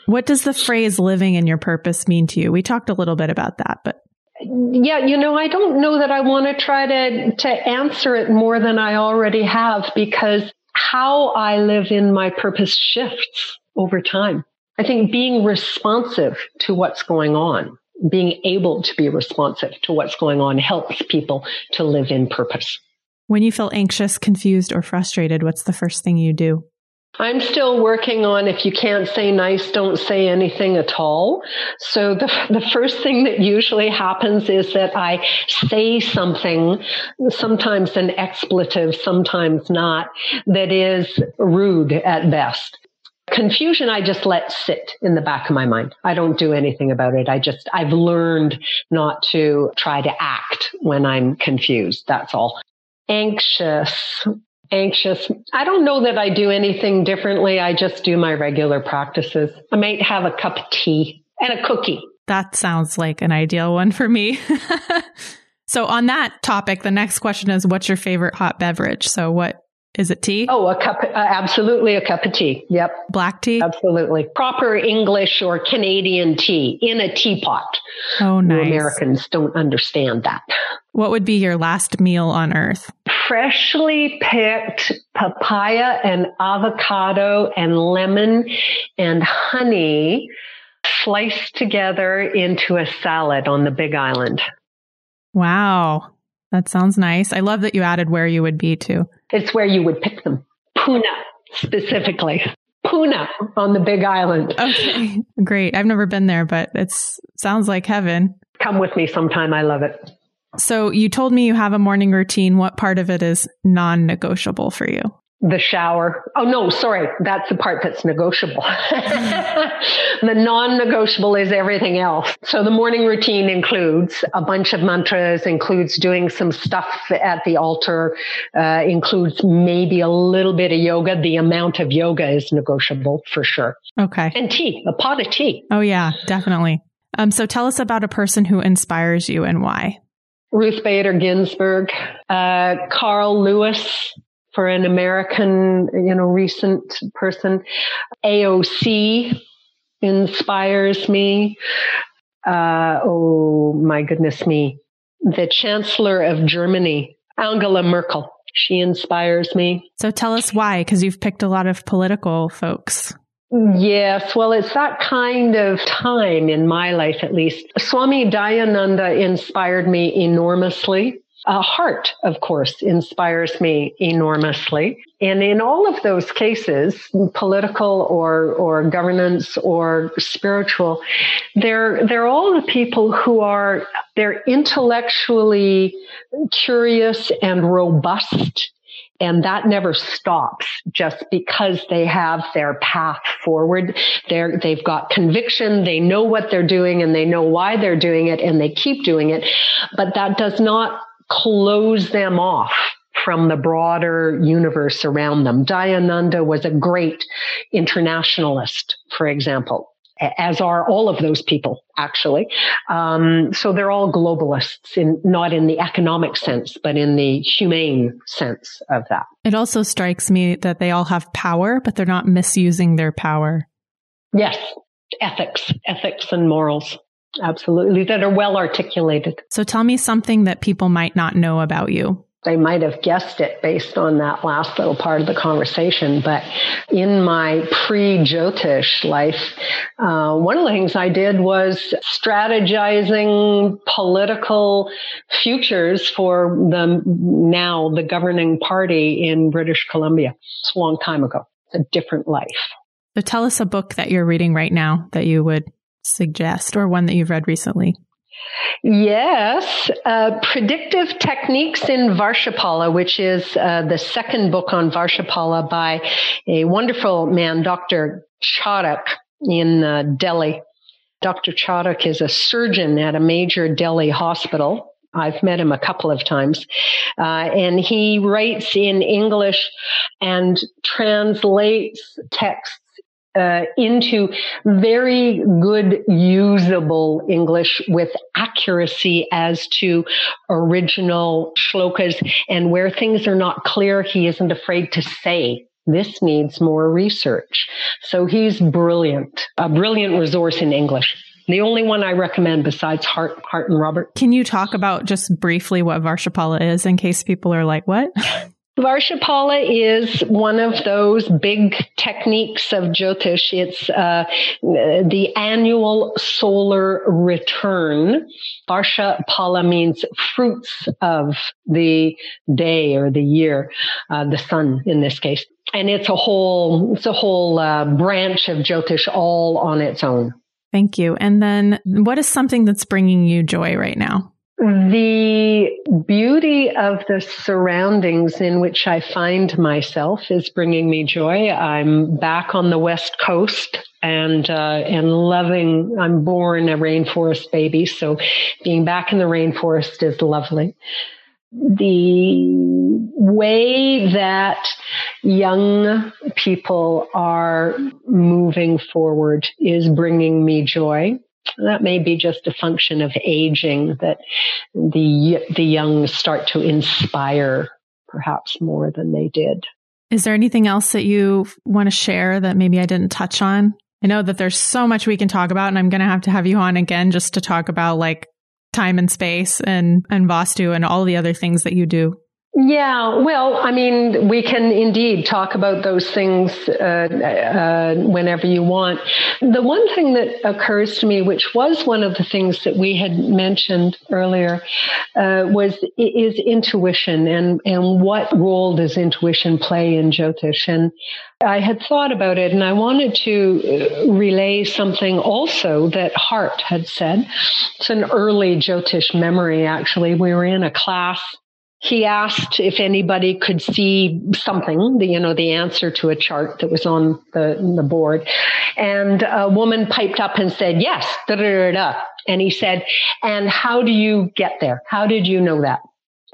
[0.07, 2.51] What does the phrase living in your purpose mean to you?
[2.51, 4.00] We talked a little bit about that, but
[4.43, 8.29] yeah, you know, I don't know that I want to try to to answer it
[8.29, 14.43] more than I already have because how I live in my purpose shifts over time.
[14.77, 17.77] I think being responsive to what's going on,
[18.09, 22.79] being able to be responsive to what's going on helps people to live in purpose.
[23.27, 26.63] When you feel anxious, confused, or frustrated, what's the first thing you do?
[27.21, 31.43] I'm still working on if you can't say nice, don't say anything at all.
[31.77, 36.83] So the, the first thing that usually happens is that I say something,
[37.29, 40.09] sometimes an expletive, sometimes not,
[40.47, 42.79] that is rude at best.
[43.29, 45.93] Confusion, I just let sit in the back of my mind.
[46.03, 47.29] I don't do anything about it.
[47.29, 48.59] I just, I've learned
[48.89, 52.05] not to try to act when I'm confused.
[52.07, 52.59] That's all
[53.07, 54.25] anxious
[54.71, 55.29] anxious.
[55.53, 57.59] I don't know that I do anything differently.
[57.59, 59.51] I just do my regular practices.
[59.71, 62.01] I might have a cup of tea and a cookie.
[62.27, 64.39] That sounds like an ideal one for me.
[65.67, 69.07] so on that topic, the next question is what's your favorite hot beverage?
[69.07, 69.60] So what
[69.97, 70.47] is it tea?
[70.47, 72.65] Oh, a cup, uh, absolutely a cup of tea.
[72.69, 72.91] Yep.
[73.09, 73.61] Black tea?
[73.61, 74.25] Absolutely.
[74.35, 77.77] Proper English or Canadian tea in a teapot.
[78.21, 78.67] Oh, nice.
[78.67, 80.43] Americans don't understand that.
[80.93, 82.89] What would be your last meal on earth?
[83.27, 88.49] Freshly picked papaya and avocado and lemon
[88.97, 90.29] and honey
[91.03, 94.41] sliced together into a salad on the big island.
[95.33, 96.13] Wow.
[96.51, 97.31] That sounds nice.
[97.31, 99.07] I love that you added where you would be too.
[99.31, 100.45] It's where you would pick them.
[100.83, 101.03] Puna
[101.53, 102.43] specifically.
[102.87, 104.53] Puna on the Big Island.
[104.57, 105.75] Okay, great.
[105.75, 106.91] I've never been there, but it
[107.37, 108.35] sounds like heaven.
[108.61, 109.53] Come with me sometime.
[109.53, 110.11] I love it.
[110.57, 112.57] So you told me you have a morning routine.
[112.57, 115.01] What part of it is non-negotiable for you?
[115.41, 116.31] The shower.
[116.35, 117.07] Oh no, sorry.
[117.19, 118.63] That's the part that's negotiable.
[118.91, 122.35] the non-negotiable is everything else.
[122.43, 127.57] So the morning routine includes a bunch of mantras, includes doing some stuff at the
[127.57, 128.15] altar,
[128.55, 131.19] uh, includes maybe a little bit of yoga.
[131.19, 133.75] The amount of yoga is negotiable for sure.
[133.99, 134.31] Okay.
[134.35, 135.63] And tea, a pot of tea.
[135.71, 136.81] Oh yeah, definitely.
[137.17, 139.97] Um, so tell us about a person who inspires you and why.
[140.51, 141.89] Ruth Bader Ginsburg,
[142.29, 144.13] uh, Carl Lewis,
[144.53, 147.63] for an American, you know, recent person.
[148.25, 149.39] AOC
[150.01, 151.57] inspires me.
[152.45, 154.79] Uh, oh my goodness me.
[155.21, 158.29] The Chancellor of Germany, Angela Merkel.
[158.53, 159.89] She inspires me.
[159.99, 163.13] So tell us why, because you've picked a lot of political folks.
[163.51, 167.65] Yes, well, it's that kind of time in my life, at least.
[167.77, 171.20] Swami Dayananda inspired me enormously.
[171.47, 175.03] A Hart, of course, inspires me enormously.
[175.19, 181.01] And in all of those cases, political or, or governance or spiritual,
[181.55, 185.95] they're, they're all the people who are, they're intellectually
[186.51, 188.71] curious and robust
[189.21, 193.95] and that never stops just because they have their path forward.
[194.29, 195.83] They're, they've got conviction.
[195.83, 199.05] They know what they're doing and they know why they're doing it and they keep
[199.05, 199.47] doing it.
[199.95, 201.01] But that does not
[201.31, 202.73] close them off
[203.23, 205.65] from the broader universe around them.
[205.65, 207.23] Dayananda was a great
[207.71, 209.91] internationalist, for example
[210.37, 212.47] as are all of those people, actually.
[212.89, 218.19] Um, so they're all globalists, in, not in the economic sense, but in the humane
[218.27, 219.25] sense of that.
[219.43, 223.67] It also strikes me that they all have power, but they're not misusing their power.
[224.33, 224.57] Yes,
[225.19, 226.97] ethics, ethics and morals.
[227.41, 229.41] Absolutely, that are well articulated.
[229.49, 233.39] So tell me something that people might not know about you they might have guessed
[233.39, 236.21] it based on that last little part of the conversation.
[236.21, 236.43] But
[236.89, 239.53] in my pre Jyotish life,
[239.99, 244.89] uh, one of the things I did was strategizing political
[245.43, 250.33] futures for the now the governing party in British Columbia.
[250.61, 251.47] It's a long time ago.
[251.67, 252.47] It's a different life.
[253.15, 255.65] So tell us a book that you're reading right now that you would
[256.03, 257.95] suggest or one that you've read recently.
[258.83, 266.01] Yes, uh, Predictive Techniques in Varshapala, which is uh, the second book on Varshapala by
[266.47, 268.25] a wonderful man, Dr.
[268.43, 269.03] Charak
[269.41, 270.61] in uh, Delhi.
[271.21, 271.51] Dr.
[271.51, 274.87] Charak is a surgeon at a major Delhi hospital.
[275.13, 276.65] I've met him a couple of times.
[277.17, 279.69] Uh, and he writes in English
[280.21, 282.79] and translates texts
[283.35, 284.29] uh, into
[284.65, 290.03] very good usable English with accuracy as to
[290.49, 292.15] original shlokas
[292.49, 297.67] and where things are not clear, he isn't afraid to say this needs more research.
[298.03, 301.15] So he's brilliant, a brilliant resource in English.
[301.47, 304.13] The only one I recommend besides Hart, Hart and Robert.
[304.15, 308.11] Can you talk about just briefly what Varshapala is in case people are like, what?
[308.81, 313.53] Varshapala is one of those big techniques of Jyotish.
[313.53, 314.25] It's uh,
[314.61, 318.27] the annual solar return.
[318.69, 320.03] Varshapala means
[320.35, 322.17] fruits of the
[322.53, 323.71] day or the year,
[324.09, 325.45] uh, the sun in this case.
[325.73, 330.33] And it's a whole, it's a whole uh, branch of Jyotish all on its own.
[330.71, 331.15] Thank you.
[331.15, 334.30] And then what is something that's bringing you joy right now?
[334.61, 335.71] The
[336.05, 341.49] beauty of the surroundings in which I find myself is bringing me joy.
[341.49, 345.97] I'm back on the West Coast and uh, and loving.
[345.99, 348.19] I'm born a rainforest baby, so
[348.63, 350.75] being back in the rainforest is lovely.
[351.51, 352.45] The
[353.15, 354.63] way that
[355.23, 361.19] young people are moving forward is bringing me joy
[361.57, 364.19] that may be just a function of aging that
[364.73, 367.69] the the young start to inspire
[368.07, 369.65] perhaps more than they did.
[370.09, 373.73] Is there anything else that you want to share that maybe I didn't touch on?
[374.03, 376.21] I know that there's so much we can talk about and I'm going to have
[376.21, 378.27] to have you on again just to talk about like
[378.73, 382.15] time and space and and Vastu and all the other things that you do.
[382.53, 388.61] Yeah, well, I mean, we can indeed talk about those things uh, uh, whenever you
[388.61, 388.99] want.
[389.39, 392.97] The one thing that occurs to me, which was one of the things that we
[392.97, 394.61] had mentioned earlier,
[395.15, 400.67] uh, was is intuition and and what role does intuition play in Jyotish?
[400.67, 400.91] And
[401.41, 406.61] I had thought about it, and I wanted to uh, relay something also that Hart
[406.61, 407.25] had said.
[407.79, 410.15] It's an early Jyotish memory, actually.
[410.15, 411.21] We were in a class
[411.81, 416.69] he asked if anybody could see something, you know, the answer to a chart that
[416.69, 418.27] was on the, the board.
[418.77, 422.01] And a woman piped up and said, yes, da da da da.
[422.27, 422.85] And he said,
[423.23, 424.83] and how do you get there?
[424.85, 425.79] How did you know that?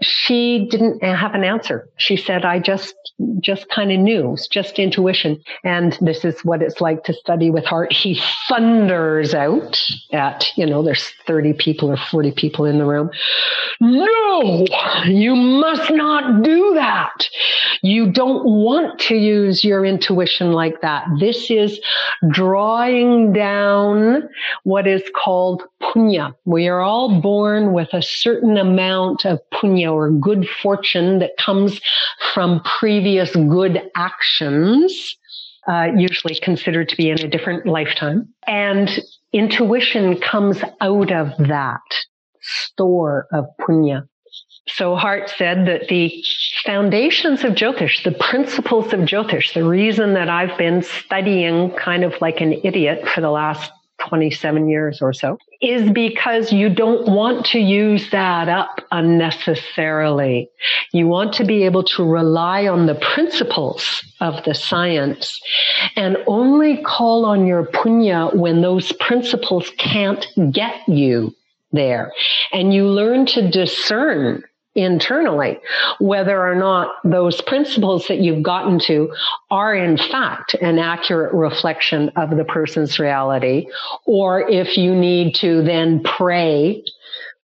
[0.02, 1.90] She didn't have an answer.
[1.98, 2.96] She said, I just,
[3.40, 4.34] just kind of knew.
[4.34, 5.42] It's just intuition.
[5.64, 7.92] And this is what it's like to study with Hart.
[7.92, 9.82] He thunders out
[10.12, 13.10] at, you know, there's 30 people or 40 people in the room.
[13.82, 14.66] No,
[15.06, 17.28] you must not do that.
[17.82, 21.06] You don't want to use your intuition like that.
[21.20, 21.80] This is
[22.30, 24.30] drawing down
[24.64, 26.36] what is called punya.
[26.46, 31.80] We are all born with a certain amount of punya or good fortune that comes
[32.34, 35.16] from previous good actions.
[35.68, 38.34] Uh, usually considered to be in a different lifetime.
[38.48, 38.90] And
[39.34, 41.82] intuition comes out of that
[42.42, 44.08] store of punya.
[44.70, 46.24] So Hart said that the
[46.66, 52.14] foundations of Jyotish, the principles of Jyotish, the reason that I've been studying kind of
[52.20, 57.46] like an idiot for the last 27 years or so is because you don't want
[57.48, 60.50] to use that up unnecessarily.
[60.94, 65.40] You want to be able to rely on the principles of the science
[65.96, 71.34] and only call on your punya when those principles can't get you
[71.72, 72.12] there.
[72.54, 74.44] And you learn to discern
[74.78, 75.60] internally,
[76.00, 79.12] whether or not those principles that you've gotten to
[79.50, 83.68] are in fact an accurate reflection of the person's reality,
[84.06, 86.84] or if you need to then pray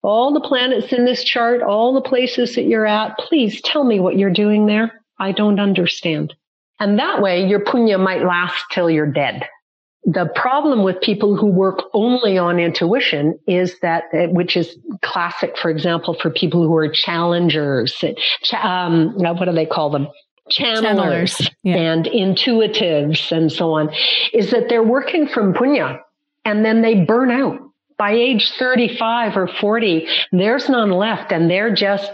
[0.04, 4.00] all the planets in this chart, all the places that you're at, please tell me
[4.00, 5.02] what you're doing there.
[5.20, 6.34] I don't understand.
[6.80, 9.48] And that way your punya might last till you're dead
[10.06, 15.70] the problem with people who work only on intuition is that, which is classic, for
[15.70, 18.04] example, for people who are challengers,
[18.62, 20.08] um, what do they call them?
[20.52, 21.76] Channelers, Channelers yeah.
[21.78, 23.90] and intuitives and so on,
[24.34, 26.00] is that they're working from punya
[26.44, 27.60] and then they burn out.
[27.98, 32.12] By age 35 or 40, there's none left and they're just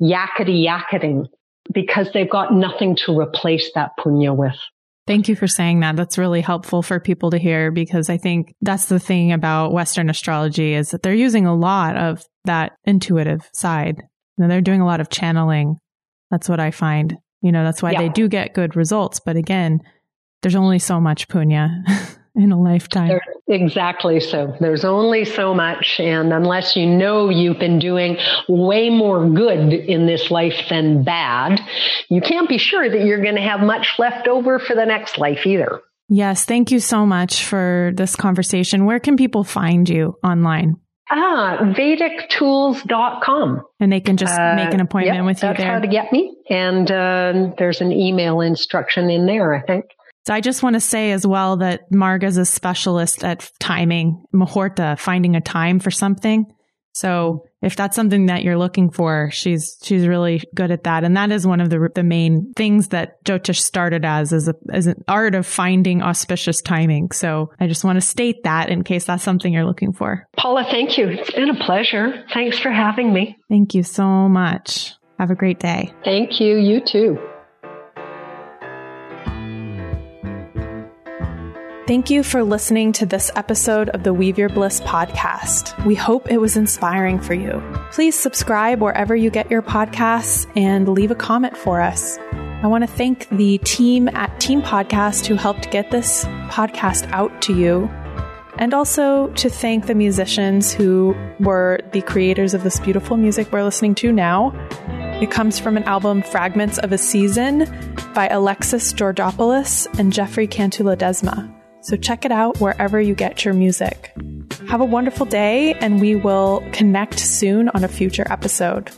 [0.00, 1.26] yakety yakketing
[1.72, 4.58] because they've got nothing to replace that punya with.
[5.06, 5.96] Thank you for saying that.
[5.96, 10.08] That's really helpful for people to hear because I think that's the thing about Western
[10.08, 14.02] astrology is that they're using a lot of that intuitive side.
[14.38, 15.76] And they're doing a lot of channeling.
[16.30, 17.16] That's what I find.
[17.42, 17.98] You know, that's why yeah.
[17.98, 19.20] they do get good results.
[19.20, 19.80] But again,
[20.40, 21.82] there's only so much punya.
[22.34, 23.08] in a lifetime.
[23.08, 24.56] There, exactly so.
[24.58, 26.00] There's only so much.
[26.00, 28.16] And unless you know you've been doing
[28.48, 31.60] way more good in this life than bad,
[32.08, 35.18] you can't be sure that you're going to have much left over for the next
[35.18, 35.82] life either.
[36.08, 36.44] Yes.
[36.44, 38.86] Thank you so much for this conversation.
[38.86, 40.76] Where can people find you online?
[41.10, 43.62] Ah, VedicTools.com.
[43.80, 45.70] And they can just uh, make an appointment yep, with you that's there.
[45.70, 46.34] how to get me.
[46.48, 49.84] And uh, there's an email instruction in there, I think.
[50.24, 54.24] So I just want to say as well that Marga is a specialist at timing,
[54.32, 56.46] Muhurta, finding a time for something.
[56.94, 61.16] So if that's something that you're looking for, she's she's really good at that, and
[61.16, 64.86] that is one of the the main things that Jyotish started as as a, as
[64.86, 67.10] an art of finding auspicious timing.
[67.12, 70.28] So I just want to state that in case that's something you're looking for.
[70.36, 71.08] Paula, thank you.
[71.08, 72.24] It's been a pleasure.
[72.32, 73.38] Thanks for having me.
[73.48, 74.92] Thank you so much.
[75.18, 75.92] Have a great day.
[76.04, 76.56] Thank you.
[76.56, 77.18] You too.
[81.88, 85.84] Thank you for listening to this episode of the Weave Your Bliss podcast.
[85.84, 87.60] We hope it was inspiring for you.
[87.90, 92.18] Please subscribe wherever you get your podcasts and leave a comment for us.
[92.30, 97.42] I want to thank the team at Team Podcast who helped get this podcast out
[97.42, 97.90] to you,
[98.58, 103.64] and also to thank the musicians who were the creators of this beautiful music we're
[103.64, 104.52] listening to now.
[105.20, 107.66] It comes from an album Fragments of a Season
[108.14, 111.52] by Alexis Georgopoulos and Jefre Cantu-Ledesma.
[111.82, 114.12] So check it out wherever you get your music.
[114.68, 118.90] Have a wonderful day, and we will connect soon on a future episode.